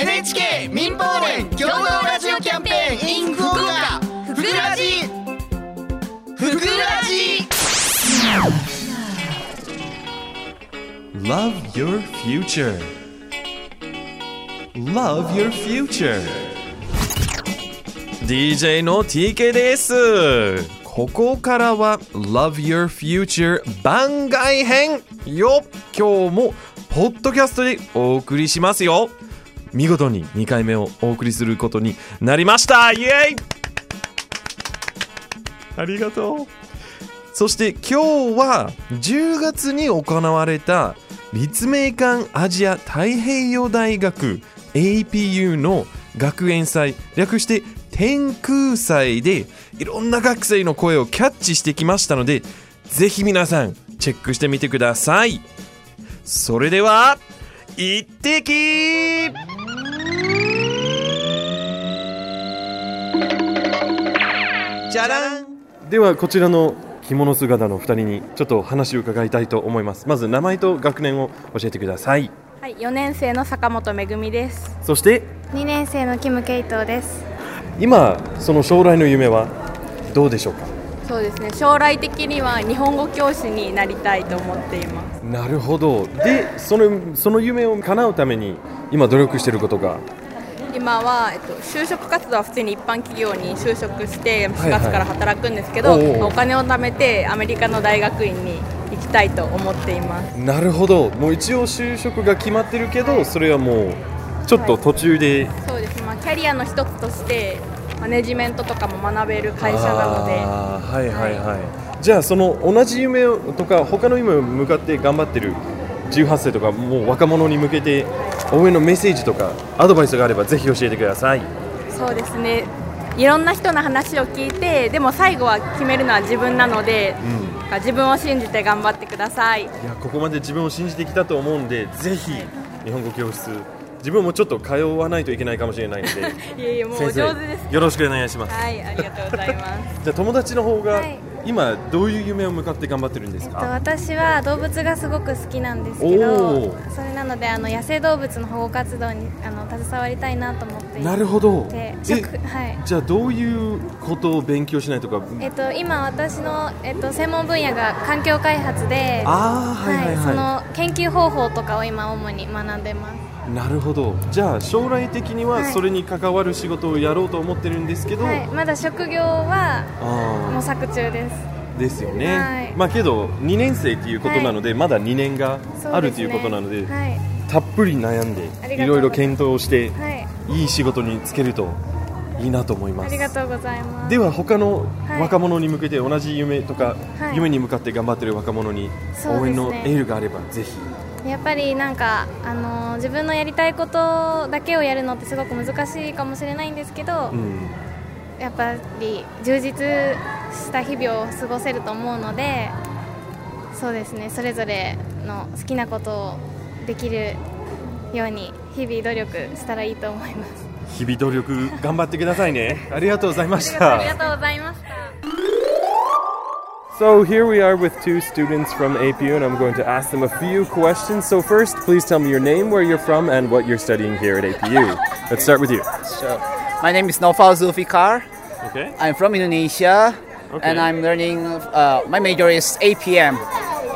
[0.00, 1.68] NHK 民放連共同
[2.06, 4.00] ラジオキャンペーン in 福岡
[4.34, 5.02] ふくらじ
[6.36, 7.46] ふくらじ
[11.20, 12.80] Love your future.
[14.74, 16.22] Love your future.
[18.26, 19.92] DJ の TK です。
[20.82, 25.62] ここからは Love Your Future 番外編よ
[25.96, 26.54] 今日も
[26.88, 29.10] ポッドキャストでお送りしますよ
[29.72, 32.92] 見事に2回目をお送りすることになりました。
[32.92, 33.36] イエイ！
[35.76, 36.46] ありがとう。
[37.32, 40.94] そして今日は10月に行われた
[41.32, 44.40] 立命館アジア太平洋大学
[44.74, 45.86] APU の
[46.18, 47.62] 学園祭略して
[47.92, 49.46] 天空祭で
[49.78, 52.42] いろんな学生の声をキャッチしてきましたので
[52.84, 55.40] ぜひ皆さんチェックしてみてください。
[56.24, 57.18] それでは
[57.76, 59.30] 行ってき
[64.90, 65.46] じゃらん
[65.88, 70.08] ではこちらの着物姿の2人にちょっと話を伺いたいと思います。
[70.08, 72.30] まず名前と学年を教えてください。
[72.60, 74.76] はい、4年生の坂本めぐみです。
[74.82, 77.24] そして？2年生のキム・ケイトです。
[77.80, 79.48] 今その将来の夢は？
[80.14, 80.66] どうでしょうか？
[81.08, 85.09] そうですね、将来的には日本語教師になりたいと思っています。
[85.30, 86.06] なるほど。
[86.06, 88.56] でそのその夢を叶うために
[88.90, 89.98] 今努力していることが？
[90.74, 94.70] 今は、えっと、就職活動は普通に一般企業に就職して4はい。
[94.80, 96.24] 月から働くんですけど、おうおう。
[96.26, 100.38] お金を貯めてアメリカの大学院に行きたいと思っています。
[100.38, 101.10] なるほど。
[101.10, 103.94] もう一応就職が決まってるけどそれはもう
[104.46, 107.58] ちょっと途中で、そうです、まあ、キャリアの一つとして
[108.00, 110.34] マネジメントとかも学べる会社なので。
[110.38, 111.34] あーはいはい。
[111.38, 111.60] はい、
[112.00, 115.54] じゃあその同じ夢をとか他の夢を向かって頑張ってる
[116.10, 118.06] 18歳とかもう若者に向けて
[118.52, 121.42] 応援のメッセージとかアドバイスがあればぜひ教えてください。
[121.90, 122.64] そうですね。
[123.16, 127.14] いろんな人の話を聞いてでも最後は決めるのは自分なので、
[127.78, 129.62] 自分を信じて頑張ってください。
[129.62, 132.32] いやここまで自分を信じてきたと思うんでぜひ
[132.84, 133.50] 日本語教室。
[133.98, 136.20] 自分もちょっと通わないといけないかもしれないので
[136.56, 137.64] いえいえもう先上手です。
[137.68, 140.00] 生よろしくお願いします、はいありがとうございます。
[140.02, 151.62] じゃあ友達の方がはい今どういう夢を向かって頑張ってるんですえっとか、私は動物がすごく好きなんですけおどーそれなのであの野生動物の保護活動にあの携わりたいなと思っていなるほど。
[151.64, 152.78] てえ食はい。
[152.84, 155.22] じゃあどういうことを勉強しないとか？
[155.40, 163.30] えっと、今私の、えっと、専門分野が環境開発でああはいはいはい、その研究方法とかを今主に学んでます。
[163.54, 164.14] なるほど。
[164.30, 165.72] じゃあ将来的にははい。
[165.72, 171.34] それに関わる仕事をやろうと思ってるんですけど、はい、まだ職業はあ模索中です。
[171.76, 172.72] あですよね、はい。
[172.76, 175.58] まあけど2年生っていうことなので、まだ2年が
[175.90, 180.10] あるということなのではい、たっぷり悩んでいろいろ検討して、は
[180.50, 181.72] い、いい仕事につけると
[182.38, 183.06] いいなと思います。
[183.06, 184.10] ありがとうございます。
[184.10, 185.22] では他のはい。
[185.22, 187.36] 若者に向けて同じ夢とか、はい。
[187.36, 188.90] 夢に向かって頑張ってる若者に
[189.26, 190.70] 応援のエールがあればぜひ。
[191.26, 197.70] やっぱりなんか、あのー自分のやりたいことだけをやるのってすごく難しいかもしれないんですけど、うん
[198.40, 199.74] やっぱり充実
[200.52, 202.70] した日々を過ごせると思うので
[203.74, 204.96] そうですねそれぞれ
[205.26, 206.38] の好きなことを
[206.86, 207.34] できる
[208.14, 214.90] ように日々努力したらいいと思います日々努力頑張ってくださいねありがとうございましありたがとうございました
[216.98, 220.22] So here we are with two students from APU, and I'm going to ask them
[220.22, 221.26] a few questions.
[221.26, 224.36] So first, please tell me your name, where you're from, and what you're studying here
[224.36, 224.98] at APU.
[225.30, 225.82] Let's start with you.
[226.20, 226.59] Sure.
[226.82, 228.22] My name is Nofal Zulfikar.
[228.70, 228.92] Okay.
[228.98, 230.14] I'm from Indonesia,
[230.52, 230.64] Okay.
[230.64, 231.44] and I'm learning.
[231.46, 233.36] Uh, my major is APM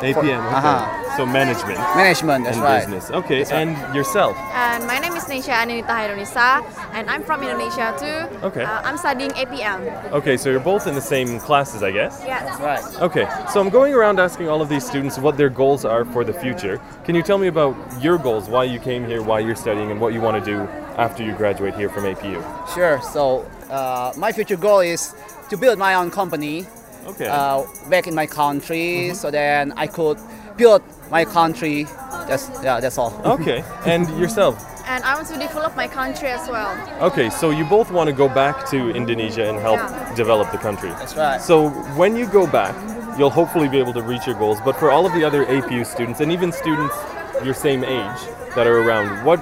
[0.01, 0.21] APM.
[0.21, 0.33] Okay.
[0.33, 0.81] Uh-huh.
[1.17, 2.43] So management management.
[2.43, 2.79] That's and right.
[2.79, 3.09] business.
[3.11, 3.39] Okay.
[3.39, 3.67] That's right.
[3.67, 4.35] And yourself.
[4.53, 8.45] And my name is Nesha Anita Hairunisa, and I'm from Indonesia too.
[8.47, 8.63] Okay.
[8.63, 10.11] Uh, I'm studying APM.
[10.11, 10.35] Okay.
[10.35, 12.21] So you're both in the same classes, I guess.
[12.25, 13.01] Yeah, that's Right.
[13.01, 16.23] Okay, so I'm going around asking all of these students what their goals are for
[16.23, 16.81] the future.
[17.03, 20.01] Can you tell me about your goals, why you came here, why you're studying, and
[20.01, 20.61] what you want to do
[20.97, 22.41] after you graduate here from APU?
[22.73, 22.99] Sure.
[23.01, 25.13] So uh, my future goal is
[25.49, 26.65] to build my own company
[27.07, 27.27] Okay.
[27.27, 30.17] uh, back in my country, so then I could
[30.57, 31.83] build my country.
[32.27, 32.79] That's yeah.
[32.79, 33.13] That's all.
[33.39, 34.55] okay, and yourself?
[34.87, 36.71] And I want to develop my country as well.
[37.01, 40.13] Okay, so you both want to go back to Indonesia and help Yeah.
[40.15, 40.89] develop the country.
[40.89, 41.41] That's right.
[41.41, 42.75] So when you go back,
[43.17, 44.59] you'll hopefully be able to reach your goals.
[44.61, 46.95] But for all of the other APU students and even students
[47.43, 48.19] your same age
[48.55, 49.39] that are around, what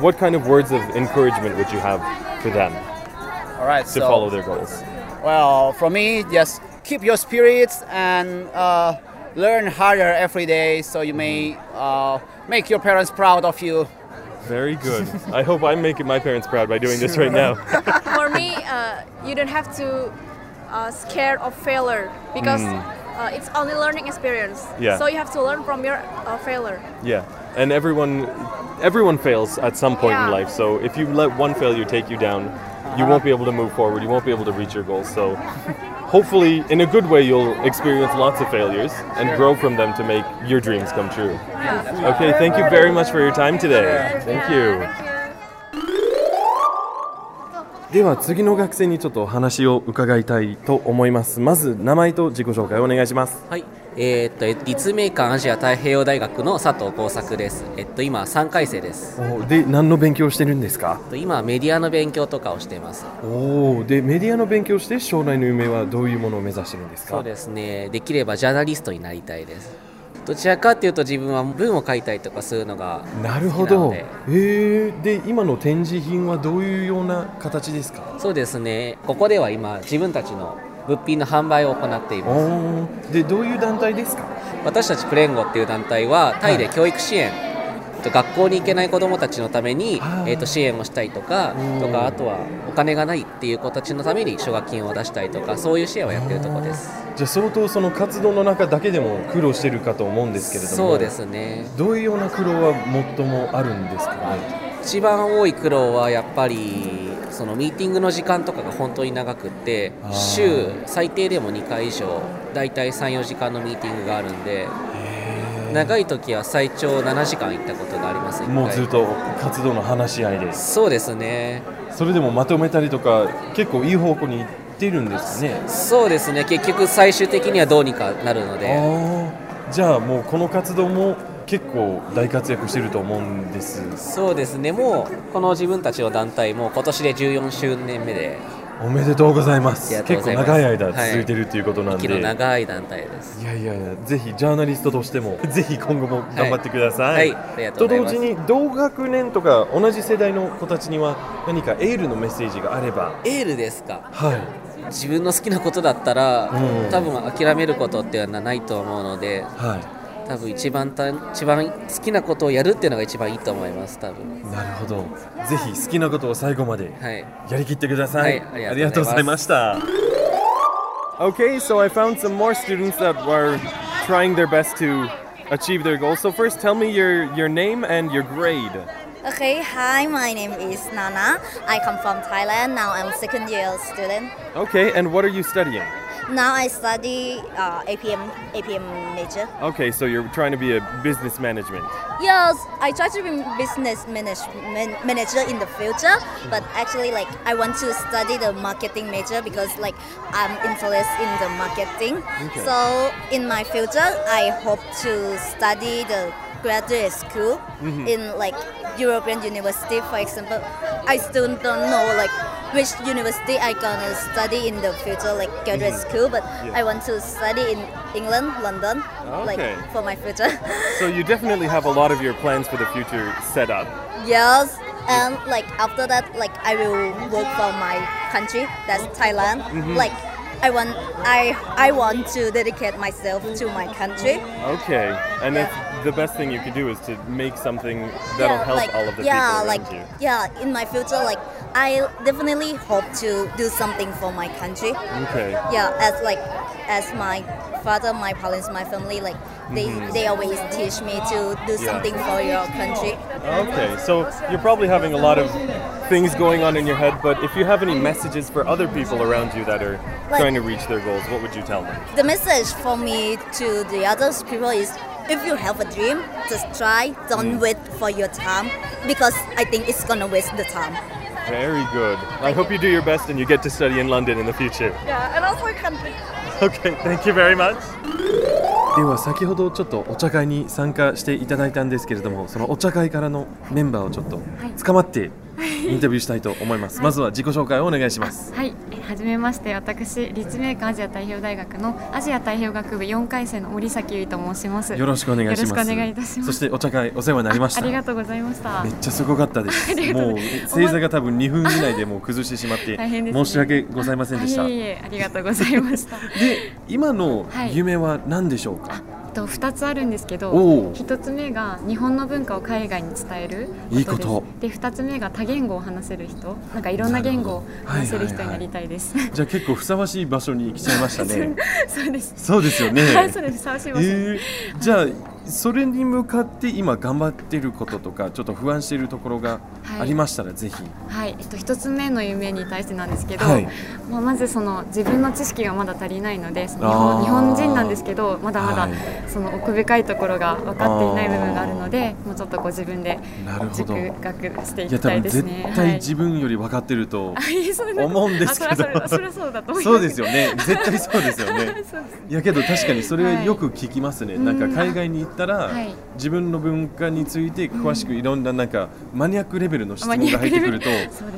[0.00, 2.00] what kind of words of encouragement would you have
[2.42, 2.72] for them
[3.58, 3.84] all right.
[3.84, 4.82] to so, follow their goals?
[5.22, 8.96] Well, for me, just keep your spirits and uh,
[9.36, 12.18] learn harder every day so you may uh,
[12.48, 13.86] make your parents proud of you.
[14.48, 15.06] Very good.
[15.32, 17.54] I hope I'm making my parents proud by doing this right now.
[18.16, 20.12] For me, uh, you don't have to
[20.70, 24.64] uh, scared of failure because uh, it's only learning experience.
[24.80, 24.98] Yeah.
[24.98, 26.80] So you have to learn from your uh, failure.
[27.02, 27.24] yeah,
[27.56, 28.28] and everyone
[28.82, 30.30] everyone fails at some point in Yeah.
[30.38, 30.50] life.
[30.50, 32.42] So if you let one failure take you down,
[32.98, 34.02] you won't be able to move forward.
[34.02, 35.08] You won't be able to reach your goals.
[35.12, 35.34] So
[36.08, 40.04] hopefully, in a good way, you'll experience lots of failures and grow from them to
[40.04, 41.38] make your dreams come true.
[42.14, 44.20] Okay, thank you very much for your time today.
[44.24, 45.06] Thank you.
[47.92, 51.40] では次の学生にちょっとお話を伺いたいと思います。
[51.40, 53.46] まず名前と自己紹介をお願いします。
[53.48, 53.64] はい、
[53.98, 57.64] えーっとえ立命館アジア太平洋大学の佐藤耕作です。
[57.78, 59.18] えっと今3回生です。
[59.22, 61.00] おで何の勉強をしてるんですか？
[61.04, 63.06] えっと今メディアの勉強とかをしています。
[63.24, 67.10] おおでメディアの勉強をして将来の夢はどういうものを目指してるんですか？
[67.14, 67.88] そうですね。
[67.88, 69.74] できればジャーナリストになりたいです。
[70.26, 78.16] どちらかというと自分は文を書いたりとかするのがなるほど好きなのでえー、で今の展示品はどういうような形ですか？
[78.18, 78.98] そうですね。
[79.06, 82.40] ここでは今自分たちの物品の販売を行っていおます。
[83.10, 83.12] ー。
[83.12, 84.24] でどういう団体ですか？
[84.64, 91.80] 私たちプレンゴっていう団体はタイで教育支援、えっと学校に行けない子どもたちのためにえっと支援をしたりとかうん。
[91.80, 92.38] とかあとは
[92.68, 96.90] お金がないっていう子たちのために奨学金を出したりとかそういう支援をやってるところです。
[97.16, 100.76] じゃあ相当その活動の中だけでも苦労してるかと思うんですけれども。
[100.76, 101.66] そうですね。
[101.78, 102.74] どういうような苦労は
[103.16, 104.20] 最もあるんですかね？
[104.82, 107.05] 一番多い苦労はやっぱり
[107.36, 112.22] そのミーティングの時間とかが本当に長くって週最低でも2回以上
[112.54, 114.66] だいたい34時間のミーティングがあるんで
[115.74, 119.04] 長い時は最長7時間行ったことがありますもうずっと
[119.38, 120.50] 活動の話し合いで。
[120.54, 121.60] すそうですね。
[121.90, 124.48] それでもまとめたりとか結構いい方向に行っ
[124.78, 125.68] てるんですかね？
[125.68, 126.44] そうですね。
[126.44, 128.80] 結局最終的にはどうにかなるので。
[129.70, 131.16] じゃあもうこの活動も
[131.46, 133.82] 結構大活躍してると思うんです。
[133.96, 134.72] そうですね。
[134.72, 138.38] もうこの自分たちの団体も今年で14周年目で。
[138.78, 140.02] おめでとうございます。
[140.04, 143.40] 結構長い間続いてるっていうことなんで、息の長い団体です。
[143.40, 147.64] いやいやいやぜひジャーナリストとしてもぜひ今後も頑張ってください、はい。
[147.64, 147.72] はい。
[147.72, 148.14] といます。
[148.14, 151.16] 同時に同学年とか同じ世代の子たちには
[151.46, 153.18] 何かエールのメッセージがあれば。
[153.24, 154.10] エールですか？
[154.12, 154.40] はい。
[154.88, 156.90] 自分の好きなことだったら、うん。
[156.90, 159.80] 多分諦めることっていうのはないと思うのでは
[160.28, 164.96] 多分一番た一番好きなことをやるっていうのが一番いいと思います多分いなるほど
[165.48, 170.06] ぜひ好きなことを最後まではいやりきってください、はいありがとうございますありがとうございました
[171.18, 173.58] Okay, so I found some more students that were
[174.04, 175.08] trying their best to
[175.50, 176.20] achieve their goals.
[176.20, 178.76] So first tell me your your name and your grade.
[179.24, 181.40] Okay, hi, my name is Nana.
[181.66, 182.74] I come from Thailand.
[182.74, 184.30] Now I'm second year student.
[184.54, 185.88] Okay, and what are you studying?
[186.30, 188.82] Now I study uh, APM APM
[189.14, 189.48] major.
[189.62, 191.84] Okay, so you're trying to be a business management.
[192.20, 196.16] Yes, I try to be business management manager in the future,
[196.50, 199.94] but actually like I want to study the marketing major because like
[200.32, 202.22] I'm interested in the marketing.
[202.50, 202.64] Okay.
[202.64, 206.32] So in my future, I hope to study the
[206.62, 208.54] graduate school in like
[208.98, 210.58] European university, for example.
[211.06, 212.32] I still don't know like
[212.76, 216.10] which university I gonna study in the future, like graduate mm-hmm.
[216.10, 216.44] school, but
[216.76, 217.80] I want to study in
[218.14, 219.02] England, London,
[219.48, 220.52] like for my future.
[221.00, 223.88] So you definitely have a lot of your plans for the future set up.
[224.26, 224.76] Yes,
[225.08, 227.96] and like after that, like I will work for my
[228.30, 229.62] country, that's Thailand.
[229.62, 229.96] Mm-hmm.
[229.96, 230.12] Like
[230.62, 230.90] I want,
[231.24, 234.36] I I want to dedicate myself to my country.
[234.76, 235.85] Okay, and Yeah.
[236.06, 237.98] The best thing you can do is to make something
[238.38, 240.02] that'll help like all of the yeah, people around like you.
[240.20, 241.38] yeah, in my future, like
[241.74, 244.90] I definitely hope to do something for my country.
[245.26, 245.50] Okay.
[245.74, 246.38] Yeah, as like
[246.88, 247.42] as my
[247.82, 249.36] father, my parents, my family, like
[249.74, 250.12] they mm-hmm.
[250.12, 251.88] they always teach me to do Yeah.
[251.90, 253.14] something for your country.
[253.64, 255.50] Okay, so you're probably having a lot of
[256.08, 259.22] things going on in your head, but if you have any messages for other people
[259.22, 259.98] around you that are
[260.30, 261.96] Like- trying to reach their goals, what would you tell them?
[262.14, 264.92] The message for me to the other people is
[265.28, 267.14] if you have a dream, just try.
[267.28, 268.70] Don't wait for your time
[269.06, 270.94] because I think it's gonna waste the time.
[271.48, 272.18] Very good.
[272.40, 274.52] I hope you do your best and you get to study in London in the
[274.52, 274.92] future.
[275.06, 276.12] Yeah, and also country.
[276.62, 277.76] Okay, thank you very much.
[278.96, 284.40] では先ほどちょっとお茶会に参加していただいたんですけれどもそのお茶会からのメンバーをちょっと
[284.82, 285.30] 捕まって
[285.88, 288.52] インタビューしたいと思います、まずは自己紹介をお願いします。
[288.54, 294.94] はい、えはじめまして私立命館アジア太平洋大学のアジア太平洋学部4回生の森崎優衣と申します。
[294.94, 295.60] よろしくお願いします。
[295.70, 296.46] よろしくお願いいたします。
[296.46, 297.82] そしてお茶会お世話になりました。
[297.82, 298.84] ありがとうございました。
[298.84, 299.94] めっちゃすごかったです。
[300.12, 303.32] もう正座が多分2分以内でもう崩してしまって 大ね。
[303.32, 306.16] 申し訳ございませんでした、あいえいえありがとうございました。
[306.16, 307.76] で今のはい。
[307.76, 309.02] 夢は何でしょうか、
[309.36, 310.92] と2つあるんですけどおう。
[310.94, 314.44] 1つ目が日本の文化を海外に伝えるいいこと。
[314.60, 316.56] ですで2つ目が多言語を話せる人。
[316.72, 321.54] なんかいろんな言語を話せる人になりたいです、じゃあ結構ふさわしい場所に来ちゃいましたね。
[321.86, 322.34] そうです。
[322.36, 323.14] そうですよね。
[323.14, 323.58] はいそうです。
[323.58, 324.02] ふさわしい場所。
[324.02, 324.38] に、えー
[324.80, 325.06] じゃあ
[325.46, 329.60] それに向かって今頑張ってることとかちょっと不安しているところが
[329.98, 330.74] ありましたら、ぜひ。
[331.08, 333.68] はい、えっと、一つ目の夢に対してなんですけど、はい。
[334.10, 338.92] まあ、まずその自分の知識がまだ足りないのでその日本日本人なんですけどまだまだはい。
[339.28, 343.94] その奥深いところが分かっていない部分があるのでもうちょっとこう自分でなるほど。
[343.94, 345.72] 熟学していきた多分絶いですね。
[345.74, 347.34] 対自分より分かってると
[347.98, 349.02] 思うんですけど。
[349.04, 349.92] あそれはそうだと思います。
[349.92, 350.54] そうですよね。
[350.56, 351.66] 絶対そうですよね。
[352.28, 355.94] いやけど確かにそれはよく聞きますね、はいなんか海外に行ったら、はい。
[356.16, 361.30] 自分の文化について詳しくいろんななんかマニアックレベルの質マ問が入ってくるとそうですね。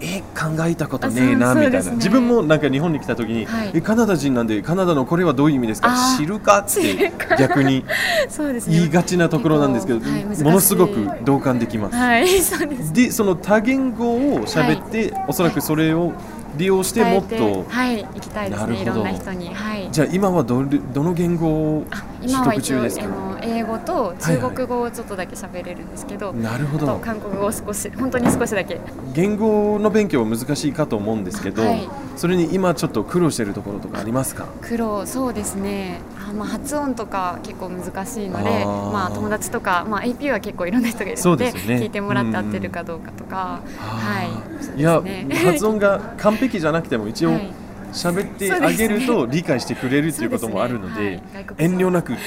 [0.00, 3.70] え考えたことねえなみたいな、ね自分もなんか日本に来た時に、はい。
[3.74, 5.92] えカナダ人なんでカナダのこれはどういう意味ですか？
[6.16, 6.58] 知るか？
[6.58, 7.84] って逆に
[8.28, 8.76] そうですね。
[8.76, 12.92] 言いがちなところなんですけど、はいものすごく同感できます、はいそうです。
[12.92, 16.12] でその多言語を喋って、おそらくそれを
[16.58, 19.54] 利用してもっと、てはい行きたいですねいろんな人に。
[19.54, 19.88] はい。
[19.90, 21.46] じゃあ今はどれどの言語
[21.78, 21.86] を
[22.20, 23.06] 取得中ですか？
[23.40, 26.98] 英語と中国語をちょっとだけ喋れるんですけど、なるほど。
[26.98, 28.80] 韓国語を少し本当に少しだけ。
[29.14, 31.88] 言語の勉強は難しいかと思うんですけど、はい。
[32.16, 34.46] それに今ちょっと苦労しているところとかありますか？
[34.60, 36.00] 苦労そうですね。
[36.16, 41.52] あ、まあ、発音とか結構難しいのでまあ、友達とか、まあ、AP は結構いろんな人がいるそのでね。
[41.52, 44.28] 聞いてもらって合ってるかどうかとか、はい。
[44.28, 47.52] そうですいや、ね発音が完璧じゃなくても一応はい。
[47.92, 51.22] 喋ってあげると理解してくれるっていうこともあるのでね。
[51.32, 51.46] はい。
[51.58, 52.18] 遠慮なくたっ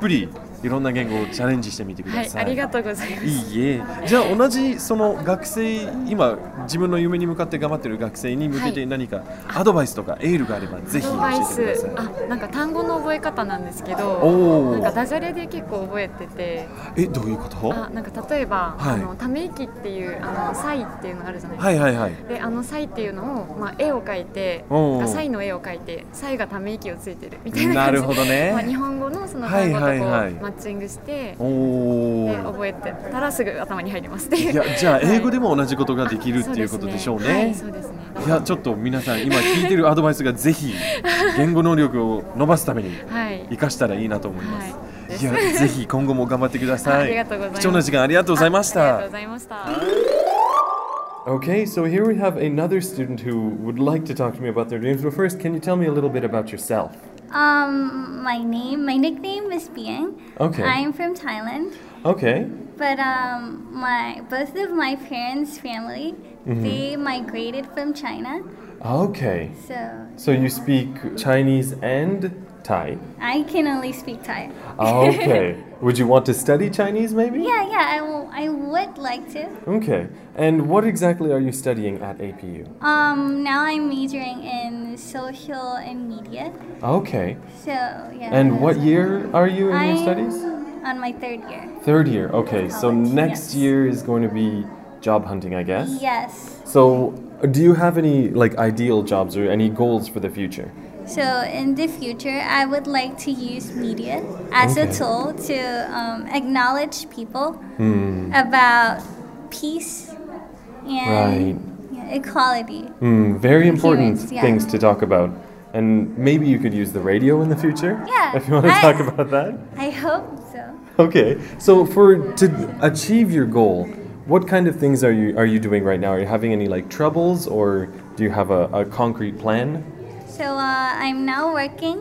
[0.00, 0.28] ぷり
[0.62, 2.44] いろんな言語をチャレンジしてみてくだはい、さい。
[2.44, 3.24] ありがとうございます。
[3.26, 3.82] いいえ。
[4.06, 11.90] じゃあ同じその学生今自分の夢に向かって頑張ってる学生に向けて何かアドバイスとかエールがあればぜひ教えてくだスさい。
[11.96, 16.68] あなんか単語の覚え方なんですけどなんかダジャレで結構覚えてて。
[16.96, 17.72] えどういうこと？
[17.72, 18.94] あなんか例えば、はい。
[18.94, 22.14] あのため息っていうあのサイっていうのがあるじゃないですか、はいはいはい。
[22.28, 24.64] であのサイっていうのを、まあ、絵を描いて
[25.06, 28.00] サイの絵を描いてサイがため息をついてるみたいなな感じ。
[28.00, 28.50] るほどね。
[28.52, 30.32] まあ、日本語のその単語とこう、はいはいはい。
[30.34, 37.32] マッチングして覚えてたらすぐ頭に入りますっていういやじゃあ英語でもも同じことができるっていうことでしょうね。
[37.32, 40.74] はいそうですねいやちょっと皆さん今聞いてるアドバイスがぜひ
[41.36, 44.72] 言語能力を伸ばすためにはい生かしたらいいなと思います。
[44.72, 44.90] はい
[45.20, 47.02] い、やぜひ今後も頑張ってください。
[47.02, 49.12] ありがとうございます貴重な時間ありがとうございましたあありがとうご。
[49.12, 49.66] ざいました。
[51.26, 54.78] Okay, so here we have another student who would like to talk to me about their
[54.78, 55.02] dreams.
[55.02, 56.96] But first, can you tell me a little bit about yourself?
[57.32, 60.18] Um, my name, my nickname is Biang.
[60.40, 60.64] Okay.
[60.64, 62.46] I'm from Thailand, Okay.
[62.76, 66.14] but um, my both of my parents' family
[66.46, 66.62] Mhm.
[66.62, 68.40] they migrated from China,
[68.84, 69.50] Okay.
[69.68, 69.76] so
[70.16, 72.98] So you speak Chinese and Thai.
[73.20, 74.50] I can only speak Thai.
[74.78, 75.62] Okay.
[75.80, 77.42] would you want to study Chinese maybe?
[77.42, 78.28] yeah, yeah, I will.
[78.32, 79.48] I would like to.
[79.66, 80.08] Okay.
[80.34, 82.66] And what exactly are you studying at APU?
[82.82, 86.52] Um, now I'm majoring in social and media.
[86.82, 87.36] Okay.
[87.64, 88.30] So yeah.
[88.32, 90.34] And what year are you in your I'm studies?
[90.84, 91.68] On my third year.
[91.82, 92.28] Third year.
[92.30, 92.68] Okay.
[92.68, 93.54] So next yes.
[93.54, 94.64] year is going to be
[95.00, 95.98] job hunting, I guess.
[96.00, 96.60] Yes.
[96.64, 97.10] So,
[97.50, 100.70] do you have any like ideal jobs or any goals for the future?
[101.14, 104.88] So in the future, I would like to use media as Okay.
[104.88, 105.58] a tool to
[105.98, 108.30] um, acknowledge people Hmm.
[108.32, 109.02] about
[109.50, 110.14] peace
[110.86, 111.56] and Right.
[112.14, 112.82] equality.
[113.02, 113.38] Hmm.
[113.38, 114.42] Very important Humans, yeah.
[114.42, 115.30] things to talk about.
[115.74, 117.94] And maybe you could use the radio in the future.
[118.06, 119.54] Yeah, If you want to I- talk about that.
[119.76, 120.62] I hope so.
[121.06, 121.38] Okay.
[121.58, 122.06] So for
[122.42, 122.46] to
[122.82, 123.88] achieve your goal,
[124.26, 126.10] what kind of things are you are you doing right now?
[126.14, 129.82] Are you having any like troubles or do you have a, a concrete plan?
[130.40, 132.00] So uh, I'm now working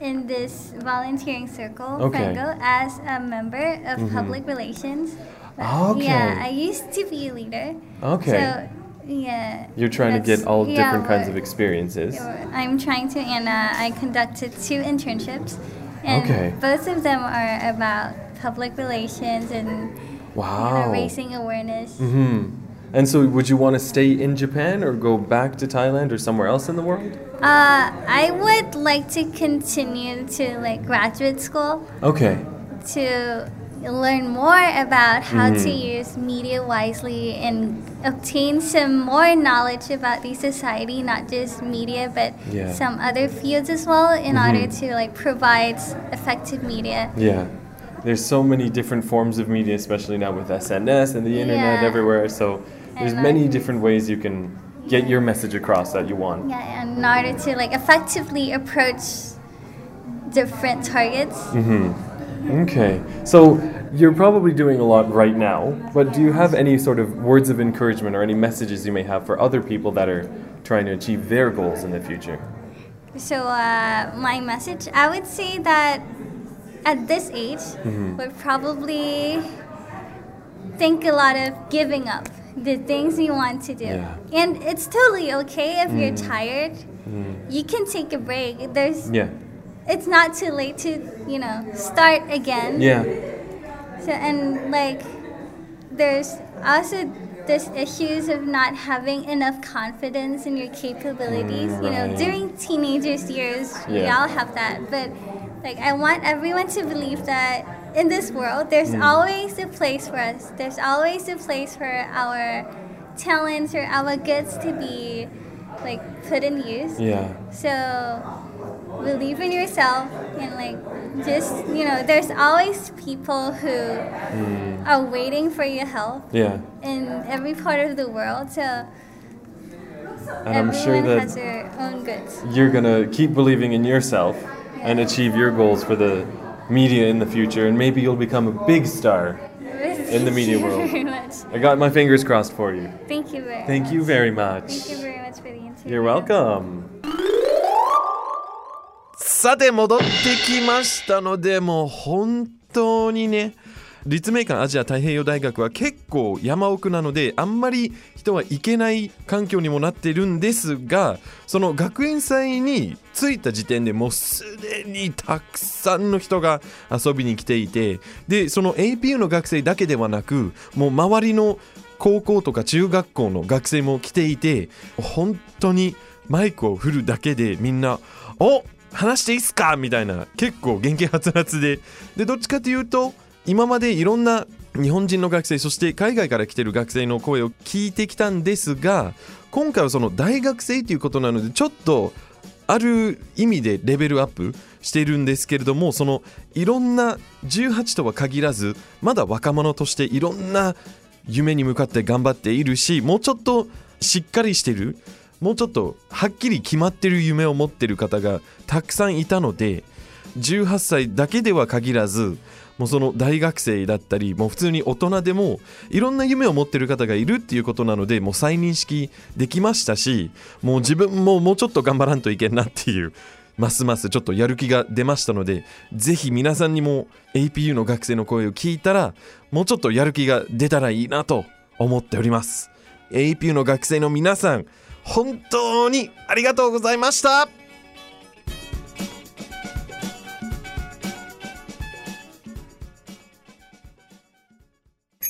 [0.00, 2.34] in this volunteering circle, Okay.
[2.34, 4.10] Fango, as a member of Mhm.
[4.18, 5.14] public relations.
[5.54, 6.02] Okay.
[6.10, 7.78] Yeah, I used to be a leader.
[8.02, 8.34] Okay.
[8.34, 8.66] So
[9.06, 9.70] yeah.
[9.76, 12.18] You're trying to get all yeah, different kinds of experiences.
[12.50, 15.54] I'm trying to, and uh, I conducted two internships,
[16.02, 16.54] and Okay.
[16.58, 19.94] both of them are about public relations and
[20.34, 21.94] you know, raising awareness.
[22.02, 22.58] hmm
[22.92, 26.18] And so, would you want to stay in Japan or go back to Thailand or
[26.18, 27.12] somewhere else in the world?
[27.42, 32.38] Uh, I would like to continue to like graduate school Okay.
[32.94, 33.50] to
[33.82, 35.98] learn more about how to Mhm.
[35.98, 42.32] use media wisely and obtain some more knowledge about the society, not just media, but
[42.50, 42.72] Yeah.
[42.72, 44.80] some other fields as well, in order Mhm.
[44.80, 45.76] to like provide
[46.10, 47.10] effective media.
[47.16, 47.44] Yeah.
[48.04, 51.86] There's so many different forms of media, especially now with SNS and the internet Yeah.
[51.86, 52.28] everywhere.
[52.28, 52.60] So
[52.98, 54.56] there's And, many like- different ways you can
[54.88, 56.48] get your message across that you want.
[56.48, 59.02] Yeah, and in order to like effectively approach
[60.32, 61.38] different targets.
[61.50, 61.92] Hmm.
[62.50, 63.60] Okay, so
[63.92, 67.50] you're probably doing a lot right now, but do you have any sort of words
[67.50, 70.30] of encouragement or any messages you may have for other people that are
[70.64, 72.38] trying to achieve their goals in the future?
[73.16, 76.00] So, uh, my message I would say that
[76.86, 77.60] at this age,
[78.16, 79.42] would probably
[80.76, 82.28] think a lot of giving up
[82.64, 83.84] the things you want to do.
[83.84, 84.16] Yeah.
[84.32, 86.28] And it's totally okay if you're mm.
[86.28, 86.72] tired.
[87.08, 87.50] Mm.
[87.50, 88.74] You can take a break.
[88.74, 89.28] There's Yeah,
[89.86, 90.90] it's not too late to,
[91.26, 92.80] you know, start again.
[92.80, 93.02] yeah,
[94.00, 95.02] So and like
[95.90, 97.10] there's also
[97.46, 101.72] this issues of not having enough confidence in your capabilities.
[101.72, 104.90] Mm, you know, during teenagers years we all have that.
[104.90, 105.10] But
[105.64, 109.02] like I want everyone to believe that in this world there's Mm.
[109.02, 110.52] always a place for us.
[110.56, 112.66] There's always a place for our
[113.16, 115.26] talents or our goods to be
[115.82, 116.98] like put in use.
[117.00, 117.28] yeah.
[117.50, 117.72] So
[119.02, 120.76] believe in yourself and like
[121.24, 123.78] just you know, there's always people who
[124.86, 128.50] are waiting for your help Yeah, in every part of the world.
[128.50, 128.62] So
[130.44, 132.42] and I'm sure everyone has that their own goods.
[132.50, 134.36] you're gonna keep believing in yourself
[134.82, 136.26] and achieve your goals for the
[136.69, 139.39] media in the future, and maybe you'll become a big star.
[140.09, 140.91] In the media Thank you world.
[140.91, 141.33] very much.
[141.53, 142.89] I got my fingers crossed for you.
[143.07, 144.71] Thank you very Thank you very much.
[144.71, 145.91] Thank you very much for the interview.
[145.91, 146.83] You're welcome.
[149.17, 150.05] さて戻って
[150.45, 153.55] きましたのでもう本当にね
[154.08, 171.58] 立命館アジア太平洋大学は結構山奥なのであんまり人は行けない環境にもなってるんですがその学園祭に着いた時点でもうすでにたくさんの人が遊びに来ていてでその APU の学生だけではなくもう周りの
[171.98, 175.94] 高校とか中学校の学生も来ていて本当に
[176.28, 178.00] マイクを振るだけでみんな
[178.40, 181.80] 「お話していいっすか?」みたいな結構元気はつらつで
[182.16, 183.12] でどっちかというと
[183.48, 189.14] 今までいろんな日本人の学生そして海外から来てる学生の声を聞いてきたんですが
[189.50, 192.12] 今回はその大学生ということなのでちょっと
[192.66, 196.22] ある意味でレベルアップしているんですけれどもその
[196.54, 200.76] いろんな18とは限らずまだ若者としていろんな
[201.26, 203.66] 夢に向かって頑張っているしもうちょっと
[204.02, 204.98] しっかりしてる
[205.40, 209.84] もうちょっとはっきり決まってる夢を持ってる方がたくさんいたので
[210.36, 212.36] 18歳だけでは限らず
[212.78, 215.60] もうその大学生だったりもう普通に大人でも
[215.90, 220.30] いろんな夢を持ってる方がいるっていうことなのでもう再認識できましたし
[220.62, 223.12] もう自分ももうちょっと頑張らんといけんなっていう
[223.56, 229.14] ますますちょっとやる気が出ましたのでぜひ皆さんにも APU の学生の声を聞いたら
[229.50, 231.44] もうちょっとやる気が出たらいいなと
[231.78, 232.70] 思っております。
[233.10, 234.66] APU の学生の皆さん
[235.02, 237.48] 本当にありがとうございました「